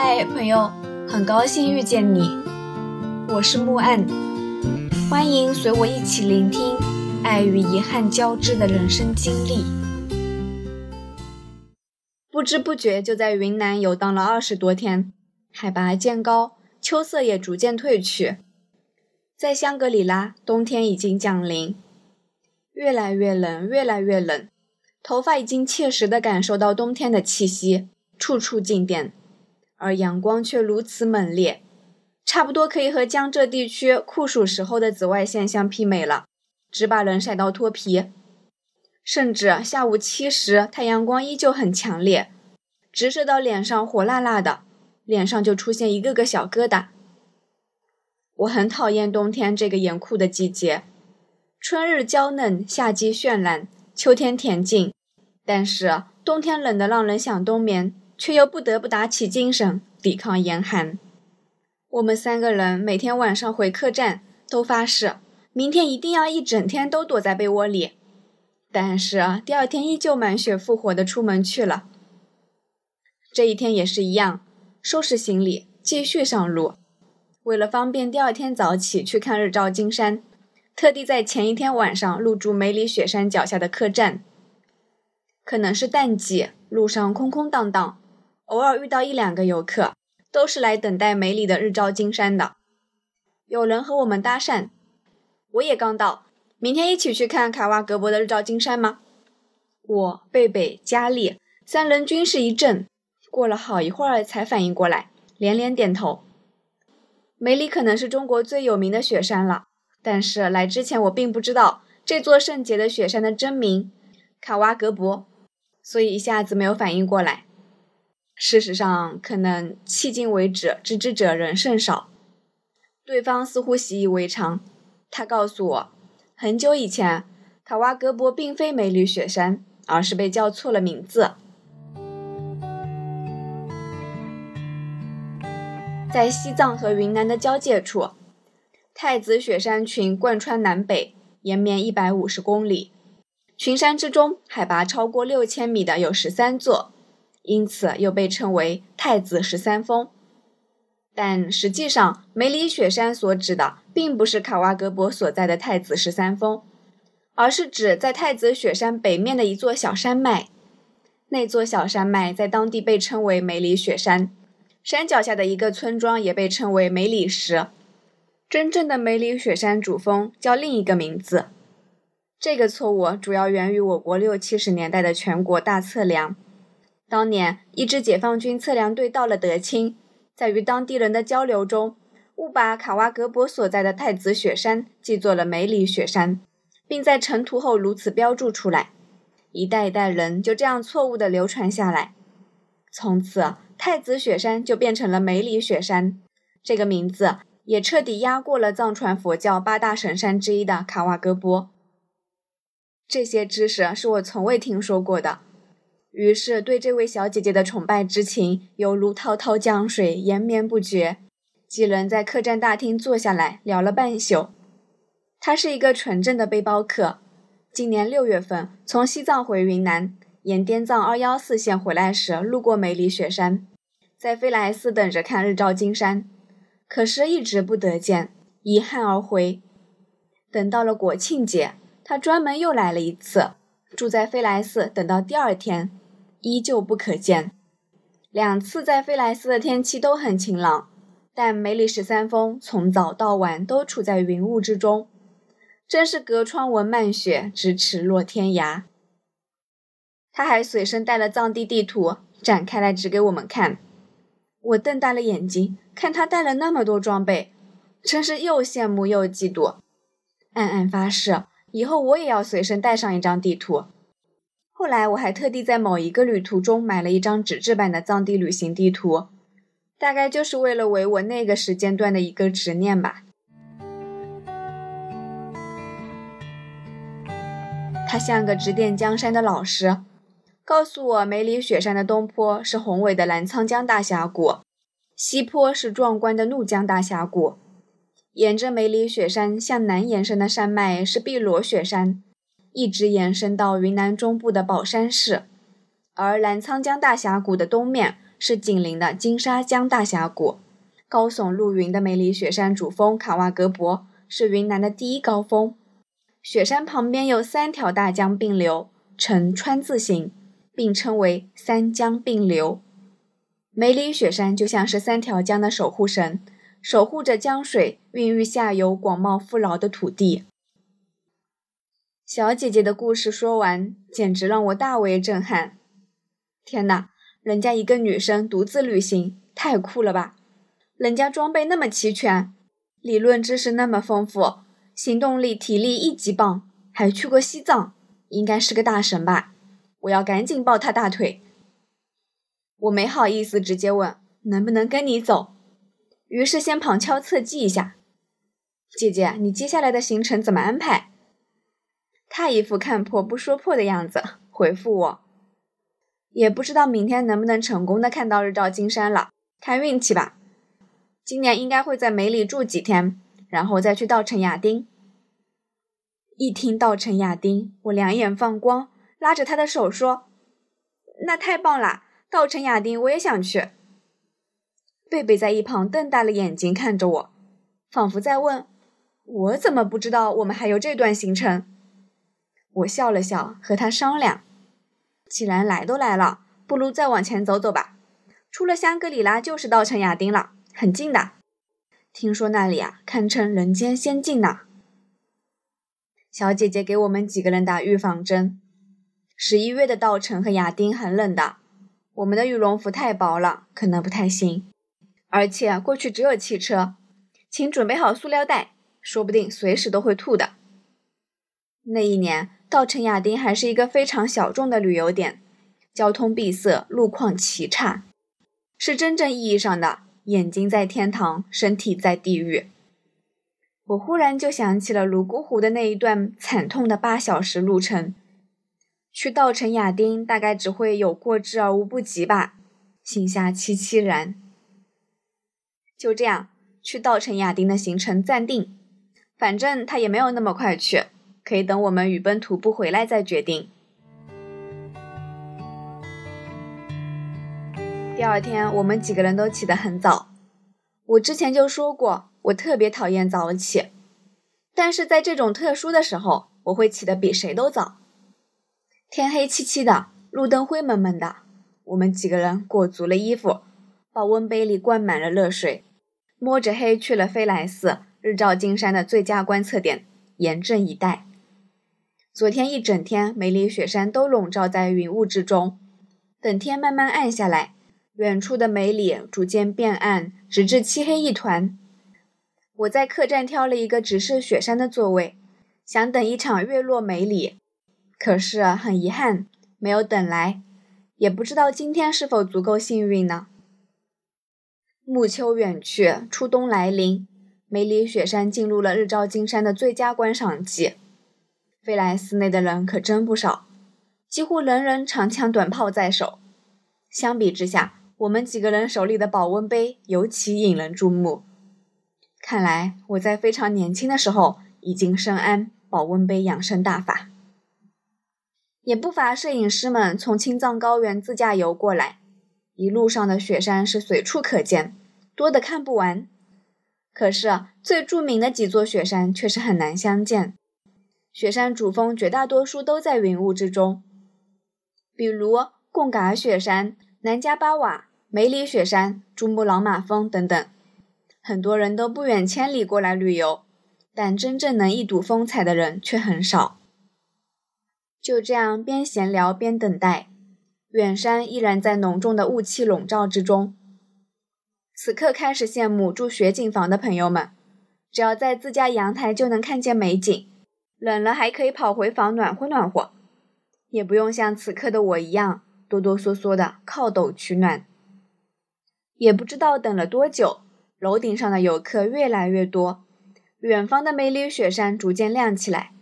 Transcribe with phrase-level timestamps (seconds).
[0.00, 0.70] 嗨，朋友，
[1.08, 2.20] 很高兴遇见你，
[3.28, 4.06] 我是木岸，
[5.10, 6.76] 欢迎随我一起聆听
[7.24, 9.64] 爱与遗憾交织的人生经历。
[12.30, 15.12] 不知不觉就在云南游荡了二十多天，
[15.50, 18.36] 海拔渐高，秋色也逐渐褪去，
[19.36, 21.74] 在香格里拉，冬天已经降临，
[22.72, 24.46] 越来越冷，越来越冷，
[25.02, 29.12] 头发已经切实地感受到冬天的气息，处处静电。
[29.78, 31.62] 而阳光却如此猛烈，
[32.24, 36.26] 差不多可以和江浙地区酷暑时候的紫外线相媲美了，
[36.70, 38.10] 只把人晒到脱皮。
[39.04, 42.30] 甚至下午七时，太阳光依旧很强烈，
[42.92, 44.60] 直射到脸上，火辣辣的，
[45.04, 46.88] 脸上就出现一个个小疙瘩。
[48.34, 50.82] 我很讨厌冬天这个严酷的季节，
[51.60, 54.92] 春日娇嫩，夏季绚烂，秋天恬静，
[55.46, 57.94] 但是冬天冷得让人想冬眠。
[58.18, 60.98] 却又不得不打起精神抵抗严寒。
[61.88, 65.14] 我们三个人每天晚上回客栈都发誓，
[65.52, 67.92] 明天一定要一整天都躲在被窝里。
[68.70, 71.84] 但是第二天依旧满血复活的出门去了。
[73.32, 74.40] 这一天也是一样，
[74.82, 76.74] 收拾行李继续上路。
[77.44, 80.22] 为了方便第二天早起去看日照金山，
[80.76, 84.22] 特地在前一天晚上入住梅里雪山脚下的客栈。
[85.44, 87.98] 可能是淡季，路上空空荡荡。
[88.48, 89.92] 偶尔遇到一两个游客，
[90.32, 92.56] 都是来等待美丽的日照金山的。
[93.46, 94.70] 有人和我们搭讪，
[95.52, 96.24] 我也刚到，
[96.58, 99.00] 明天一起去看卡瓦格博的日照金山吗？
[99.82, 102.86] 我、贝贝、佳丽三人均是一怔，
[103.30, 106.24] 过了好一会儿才反应过来，连连点头。
[107.36, 109.64] 梅里可能是中国最有名的雪山了，
[110.02, 113.92] 但是来之前我并不知道这座圣洁的雪山的真名
[114.40, 115.26] 卡瓦格博，
[115.82, 117.44] 所以一下子没有反应过来。
[118.40, 122.08] 事实上，可能迄今为止知之者人甚少。
[123.04, 124.60] 对方似乎习以为常。
[125.10, 125.88] 他告诉我，
[126.36, 127.24] 很久以前，
[127.64, 131.32] 卡瓦格博并非梅里雪山，而是被叫错了名字。
[136.12, 138.10] 在西藏和云南的交界处，
[138.94, 142.92] 太子雪山群贯穿南北，延绵一百五十公里。
[143.56, 146.92] 群山之中，海拔超过六千米的有十三座。
[147.48, 150.08] 因此又被称为太子十三峰，
[151.14, 156.60] 但实际上梅里雪山所指的并不是卡瓦格博所在的太子十三峰，
[157.34, 160.48] 而是指在太子雪山北面的一座小山脉。
[161.30, 164.30] 那座小山脉在当地被称为梅里雪山，
[164.82, 167.68] 山脚下的一个村庄也被称为梅里石。
[168.50, 171.46] 真正的梅里雪山主峰叫另一个名字。
[172.38, 176.36] 这个错误主要源于我国六七十年代的全国大测量。
[177.08, 179.96] 当年，一支解放军测量队到了德清，
[180.36, 181.96] 在与当地人的交流中，
[182.36, 186.40] 误把卡瓦格博所在的太子雪山记作了梅里雪山，
[186.86, 188.90] 并在成图后如此标注出来。
[189.52, 192.12] 一代一代人就这样错误地流传下来，
[192.92, 196.20] 从此太子雪山就变成了梅里雪山，
[196.62, 201.70] 这个名字也彻底压过了藏传佛教八大神山之一的卡瓦格博。
[203.08, 205.38] 这些知识是我从未听说过的。
[206.18, 211.18] 于是，对这位小姐姐的崇拜之情犹如滔滔江水，延绵不绝。
[211.68, 214.48] 几人在客栈大厅坐下来聊了半宿。
[215.38, 217.20] 她是一个纯正的背包客，
[217.72, 220.12] 今年六月份从西藏回云南，
[220.42, 223.64] 沿滇藏二幺四线回来时路过梅里雪山，
[224.18, 226.28] 在飞来寺等着看日照金山，
[226.88, 228.32] 可是一直不得见，
[228.64, 229.62] 遗憾而回。
[230.50, 233.52] 等到了国庆节，他专门又来了一次，
[233.96, 235.92] 住在飞来寺，等到第二天。
[236.40, 237.52] 依旧不可见。
[238.30, 240.88] 两次在飞来寺的天气都很晴朗，
[241.34, 245.08] 但梅里十三峰从早到晚都处在云雾之中，
[245.88, 248.82] 真是隔窗闻漫雪，咫尺落天涯。
[250.30, 253.78] 他还随身带了藏地地图，展开来指给我们看。
[254.60, 257.52] 我瞪大了眼睛，看他带了那么多装备，
[258.02, 259.76] 真是又羡慕又嫉妒，
[260.52, 263.84] 暗暗发誓，以后我也要随身带上一张地图。
[264.80, 269.26] 后来我还特地在某一个旅途中买了一张纸质版的藏地旅行地图，
[269.98, 273.24] 大概就是为了为我那个时间段的一个执念吧。
[278.08, 279.98] 他像个指点江山的老师，
[280.64, 284.58] 告诉我梅里雪山的东坡是宏伟的澜沧江大峡谷，
[285.16, 287.56] 西坡是壮观的怒江大峡谷，
[288.34, 292.22] 沿着梅里雪山向南延伸的山脉是碧罗雪山。
[292.72, 295.42] 一直延伸到云南中部的保山市，
[296.14, 300.58] 而澜沧江大峡谷的东面是紧邻的金沙江大峡谷。
[301.08, 305.74] 高耸入云的梅里雪山主峰卡瓦格博是云南的第一高峰。
[306.42, 310.30] 雪山旁边有三条大江并流，呈川字形，
[310.74, 312.80] 并称为三江并流。
[313.72, 316.40] 梅里雪山就像是三条江的守护神，
[316.82, 320.44] 守护着江水孕育下游广袤富饶的土地。
[322.28, 325.78] 小姐姐的故事说完，简直让我大为震撼。
[326.62, 327.08] 天哪，
[327.40, 330.36] 人家一个女生独自旅行，太酷了吧！
[330.98, 332.52] 人家装备那么齐全，
[333.00, 334.58] 理论知识那么丰富，
[334.94, 337.94] 行动力、体力一级棒，还去过西藏，
[338.28, 339.54] 应该是个大神吧？
[340.00, 341.40] 我要赶紧抱他大腿。
[342.76, 345.54] 我没好意思直接问能不能跟你走，
[346.26, 347.96] 于是先旁敲侧击一下。
[348.98, 351.10] 姐姐，你接下来的行程怎么安排？
[352.28, 355.20] 他一副看破不说破的样子，回复我
[356.30, 359.30] ：“也不知道明天能不能成功的看到日照金山了，
[359.60, 360.36] 看运气吧。
[361.24, 364.86] 今年应该会在梅里住几天，然后再去稻城亚丁。”
[366.36, 368.88] 一听稻城亚丁，我两眼放光，
[369.18, 370.26] 拉着他的手说
[371.26, 373.70] ：“那太棒啦，稻城亚丁我也想去。”
[375.10, 377.30] 贝贝在一旁瞪大了眼睛看着我，
[377.90, 378.66] 仿佛在问
[379.24, 381.64] ：“我怎么不知道我们还有这段行程？”
[382.78, 384.42] 我笑了笑，和他商量
[385.28, 387.96] ：“既然来都来了，不如再往前走走吧。
[388.50, 391.32] 出了香格里拉就是稻城亚丁了，很近的。
[392.12, 394.60] 听说那里啊，堪称人间仙境呢。”
[396.30, 398.60] 小姐姐给我们几个人打预防针。
[399.34, 401.56] 十一月的稻城和亚丁很冷的，
[402.14, 404.66] 我们的羽绒服太薄了，可能不太行。
[405.28, 406.94] 而且过去只有汽车，
[407.50, 410.50] 请准备好塑料袋，说不定随时都会吐的。
[411.82, 412.50] 那一年。
[412.70, 415.40] 稻城亚丁还是一个非常小众的旅游点，
[415.94, 418.04] 交通闭塞，路况奇差，
[418.76, 422.66] 是真正意义上的眼睛在天堂，身体在地狱。
[423.86, 428.14] 我忽然就想起了泸沽湖的那一段惨痛的八小时路程，
[429.10, 432.56] 去稻城亚丁大概只会有过之而无不及吧，
[433.02, 434.34] 心下凄凄然。
[435.96, 436.48] 就这样，
[436.82, 438.76] 去稻城亚丁的行程暂定，
[439.38, 441.04] 反正他也没有那么快去。
[441.48, 443.70] 可以等我们雨崩徒步回来再决定。
[448.14, 450.28] 第二天，我们几个人都起得很早。
[451.06, 453.86] 我之前就说过，我特别讨厌早起，
[454.74, 457.96] 但是在这种特殊的时候，我会起得比谁都早。
[459.10, 461.36] 天黑漆漆的，路灯灰蒙蒙的，
[461.84, 463.60] 我们几个人裹足了衣服，
[464.12, 465.82] 保温杯里灌满了热水，
[466.38, 470.04] 摸着黑去了飞来寺日照金山的最佳观测点，
[470.36, 471.24] 严阵以待。
[472.38, 475.76] 昨天一整天，梅里雪山都笼罩在云雾之中。
[476.40, 477.74] 等天慢慢暗下来，
[478.14, 481.76] 远处的梅里逐渐变暗，直至漆黑一团。
[482.76, 485.34] 我在客栈挑了一个直视雪山的座位，
[485.84, 487.58] 想等一场月落梅里。
[488.20, 489.46] 可是很遗憾，
[489.80, 490.62] 没有等来。
[491.16, 493.48] 也不知道今天是否足够幸运呢？
[495.04, 497.26] 暮秋远去，初冬来临，
[497.68, 500.92] 梅里雪山进入了日照金山的最佳观赏季。
[501.88, 503.64] 飞来寺内的人可真不少，
[504.28, 506.38] 几乎人人长枪短炮在手。
[507.08, 511.44] 相比之下，我们几个人手里的保温杯尤其引人注目。
[512.42, 517.30] 看来我在非常年轻的时候已经深谙保温杯养生大法。
[518.82, 522.18] 也不乏摄影师们从青藏高原自驾游过来，
[522.74, 524.94] 一路上的雪山是随处可见，
[525.34, 526.28] 多得看不完。
[527.14, 530.57] 可是最著名的几座雪山却是很难相见。
[531.32, 534.02] 雪山主峰绝大多数都在云雾之中，
[535.14, 535.56] 比如
[535.92, 540.66] 贡嘎雪山、南迦巴瓦、梅里雪山、珠穆朗玛峰等等。
[541.40, 543.62] 很多人都不远千里过来旅游，
[544.14, 546.78] 但真正能一睹风采的人却很少。
[548.20, 550.28] 就这样边闲聊边等待，
[550.88, 553.74] 远山依然在浓重的雾气笼罩之中。
[554.94, 557.50] 此刻开始羡慕住雪景房的朋友们，
[558.10, 560.48] 只要在自家阳台就能看见美景。
[560.98, 563.12] 冷了还可以跑回房暖和暖和，
[563.88, 567.84] 也不用像此刻的我一样哆哆嗦嗦的靠斗取暖。
[569.16, 570.60] 也不知道等了多久，
[570.98, 573.04] 楼顶上的游客越来越多，
[573.60, 575.92] 远方的梅里雪山逐渐亮起来，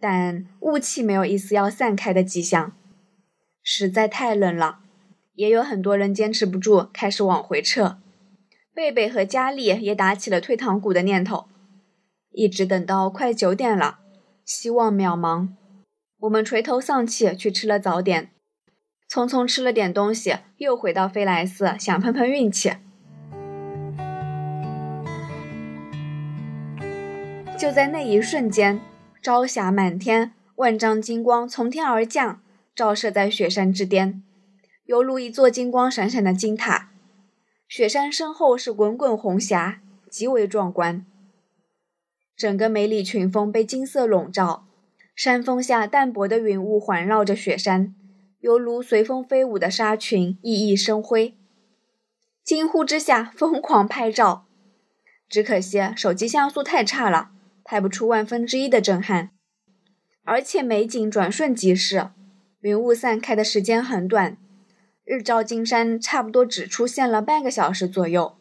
[0.00, 2.72] 但雾气没有一丝要散开的迹象。
[3.62, 4.80] 实在太冷了，
[5.34, 7.98] 也有很多人坚持不住，开始往回撤。
[8.74, 11.46] 贝贝和佳丽也打起了退堂鼓的念头，
[12.30, 14.00] 一直等到快九点了。
[14.46, 15.48] 希望渺茫，
[16.20, 18.30] 我们垂头丧气去吃了早点。
[19.10, 22.70] 匆匆吃了点东西，又回到飞来寺想碰碰运气。
[27.58, 28.80] 就在那一瞬间，
[29.20, 32.40] 朝霞满天，万丈金光从天而降，
[32.72, 34.22] 照射在雪山之巅，
[34.84, 36.90] 犹如一座金光闪闪的金塔。
[37.66, 41.04] 雪山身后是滚滚红霞，极为壮观。
[42.36, 44.66] 整个梅里群峰被金色笼罩，
[45.14, 47.94] 山峰下淡薄的云雾环绕着雪山，
[48.40, 51.34] 犹如随风飞舞的纱裙，熠熠生辉。
[52.44, 54.46] 惊呼之下，疯狂拍照，
[55.28, 57.30] 只可惜手机像素太差了。
[57.68, 59.30] 拍不出万分之一的震撼，
[60.22, 62.10] 而且美景转瞬即逝，
[62.60, 64.36] 云雾散开的时间很短，
[65.02, 68.36] 日照金山差不多只出现了半个小时左右。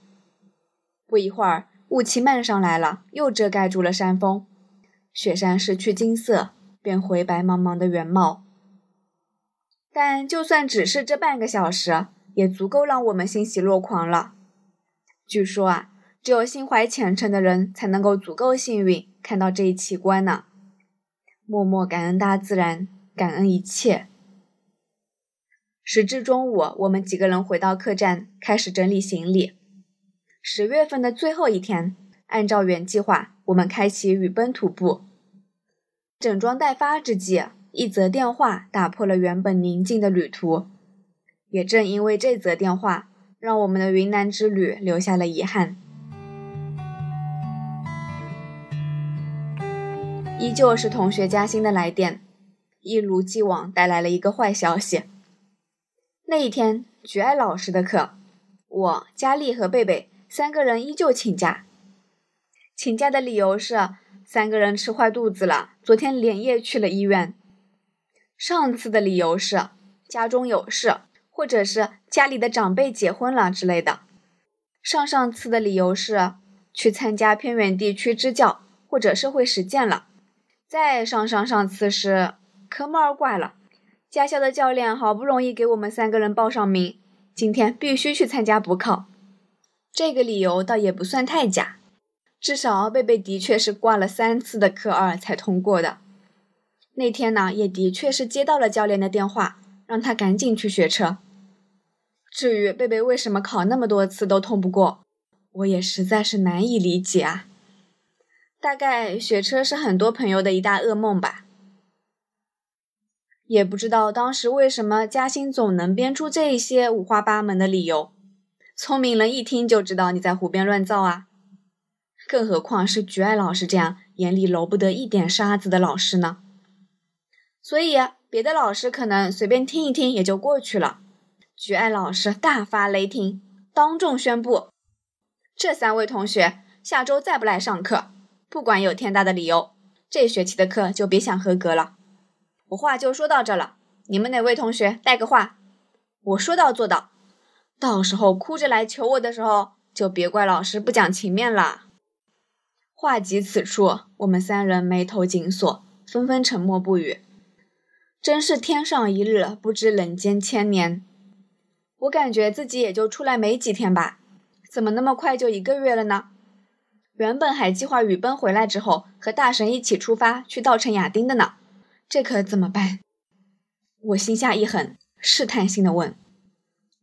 [1.08, 4.46] 不一会儿，雾气漫上来了，又遮盖住了山峰，
[5.14, 6.50] 雪山失去金色，
[6.82, 8.44] 变回白茫茫的原貌。
[9.94, 14.34] 但就算只是这半个小时，也足够让我们欣喜若狂了。
[15.26, 15.92] 据说啊。
[16.22, 20.46] 只有心怀虔诚的人才能够足够幸运看到这一奇观呢。
[21.46, 24.08] 默默感恩大自然，感恩一切。
[25.84, 29.54] 时至中午，我们几个人回到客栈，开始整理行李。
[30.48, 31.96] 十月份的最后一天，
[32.28, 35.02] 按照原计划，我们开启雨崩徒步。
[36.20, 40.68] 整装待发之际，一则电话打破了原本宁静的旅途。
[41.50, 43.10] 也正因为这则电话，
[43.40, 45.78] 让我们的云南之旅留下了遗憾。
[50.40, 52.22] 依旧是同学嘉欣的来电，
[52.82, 55.06] 一如既往带来了一个坏消息。
[56.28, 58.12] 那一天，菊爱老师的课，
[58.68, 61.66] 我、佳丽和贝贝三个人依旧请假。
[62.76, 63.90] 请假的理由是
[64.26, 67.34] 三个人吃坏肚子了，昨天连夜去了医院。
[68.38, 69.70] 上次的理由是
[70.10, 70.98] 家中有事，
[71.30, 74.02] 或者是家里的长辈结婚了之类的。
[74.84, 76.34] 上上次的理由是
[76.74, 80.08] 去参加偏远地区支教或者社会实践了。
[80.68, 82.34] 再上上上次是
[82.70, 83.54] 科目二挂了，
[84.10, 87.00] 驾校的教练好不容易给我们三个人报上名，
[87.34, 89.06] 今天必须去参加补考。
[89.96, 91.78] 这个理由倒也不算太假，
[92.42, 96.00] 至少贝贝的确是挂了三次的科二才通过的。
[96.96, 101.20] 那天呢，也的确是接到了教练的电话，让他赶紧去学车。
[102.30, 105.00] 至于贝贝为什么考那么多次都通不过，
[105.54, 107.46] 我也实在是难以理解啊。
[108.60, 111.46] 大概学车是很多朋友的一大噩梦吧，
[113.46, 118.12] 也不知道当时为什么嘉欣总能编出这一些五花八门的理由，
[118.78, 121.28] 聪明人一听就知道你在胡编乱造啊！
[122.28, 126.40] 更何况是菊爱老师这样眼里揉不得一点沙子的老师呢？
[127.62, 127.96] 所以
[128.30, 131.00] 别的老师可能随便听一听也就过去了，
[131.56, 133.42] 菊爱老师大发雷霆，
[133.74, 134.68] 当众宣布，
[135.56, 138.12] 这三位同学下周再不来上课。
[138.50, 139.72] 不管有天大的理由，
[140.10, 141.96] 这学期的课就别想合格了。
[142.68, 143.78] 我话就说到这了，
[144.08, 145.58] 你们哪位同学带个话？
[146.22, 147.12] 我说到做到，
[147.80, 151.84] 到时候哭着来求我的时候，就别怪老师不讲情面了。
[152.94, 157.22] 话及此处，我们三人眉头紧锁，纷纷沉默不语。
[158.22, 161.06] 真是天上一日，不知人间千年。
[162.00, 164.20] 我感觉自己也就出来没几天吧，
[164.72, 166.30] 怎么那么快就一个月了呢？
[167.18, 171.54] 原本还计划雨奔回来之后和大神一起出发去稻城亚丁的呢，
[172.10, 173.00] 这可怎么办？
[174.02, 176.16] 我心下一狠，试探性的问：“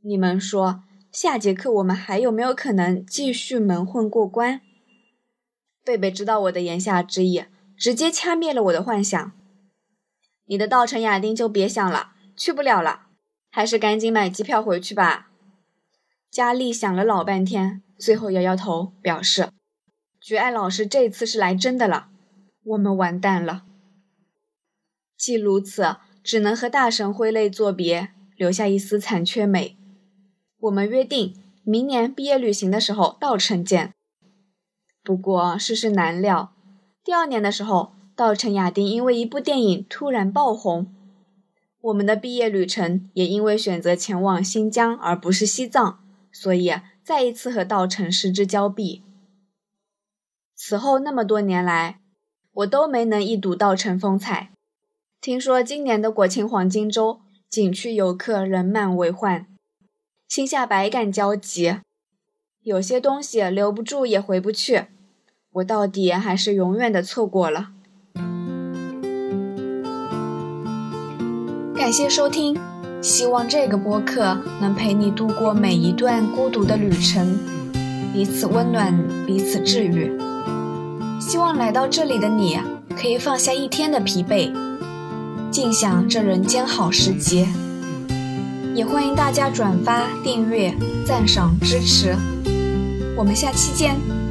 [0.04, 4.60] 你们说下节课我们还有没有可能继续蒙混过关？”
[5.84, 7.44] 贝贝知道我的言下之意，
[7.76, 9.32] 直接掐灭了我的幻想
[10.46, 13.06] ：“你的稻城亚丁就别想了，去不了了，
[13.50, 15.30] 还是赶紧买机票回去吧。”
[16.30, 19.50] 佳丽想了老半天，最后摇摇头，表示。
[20.20, 22.08] 菊爱老师这次是来真的了，
[22.64, 23.64] 我们完蛋了。
[25.16, 29.76] 既如此，只能和大神挥泪作别，留下一丝残缺美。
[30.62, 33.92] 我们约定明年毕业旅行的时候稻城见。
[35.02, 36.52] 不过世事难料，
[37.02, 40.94] 第二年的时候，稻城亚丁因为一部电影突然爆红，
[41.80, 45.98] 我们的毕业旅程也因为选择前往新疆而不是西藏，
[46.30, 49.02] 所以再一次和稻城失之交臂。
[50.54, 51.98] 此后那么多年来，
[52.52, 54.52] 我都没能一睹稻城风采。
[55.20, 59.48] 听说今年的国庆黄金周，景区游客人满为患，
[60.32, 61.76] 心下百感交集。
[62.62, 64.84] 有些东西留不住也回不去，
[65.52, 67.72] 我到底还是永远的错过了。
[71.76, 72.58] 感谢收听，
[73.02, 77.38] 希望这个播客能陪你度过每一段孤独的旅程，
[78.14, 80.18] 彼此温暖，彼此治愈。
[81.20, 82.58] 希望来到这里的你
[82.96, 84.50] 可以放下一天的疲惫，
[85.50, 87.46] 尽享这人间好时节。
[88.74, 90.74] 也欢迎大家转发、订阅、
[91.06, 92.16] 赞赏、支持。
[93.16, 94.21] 我们下期见。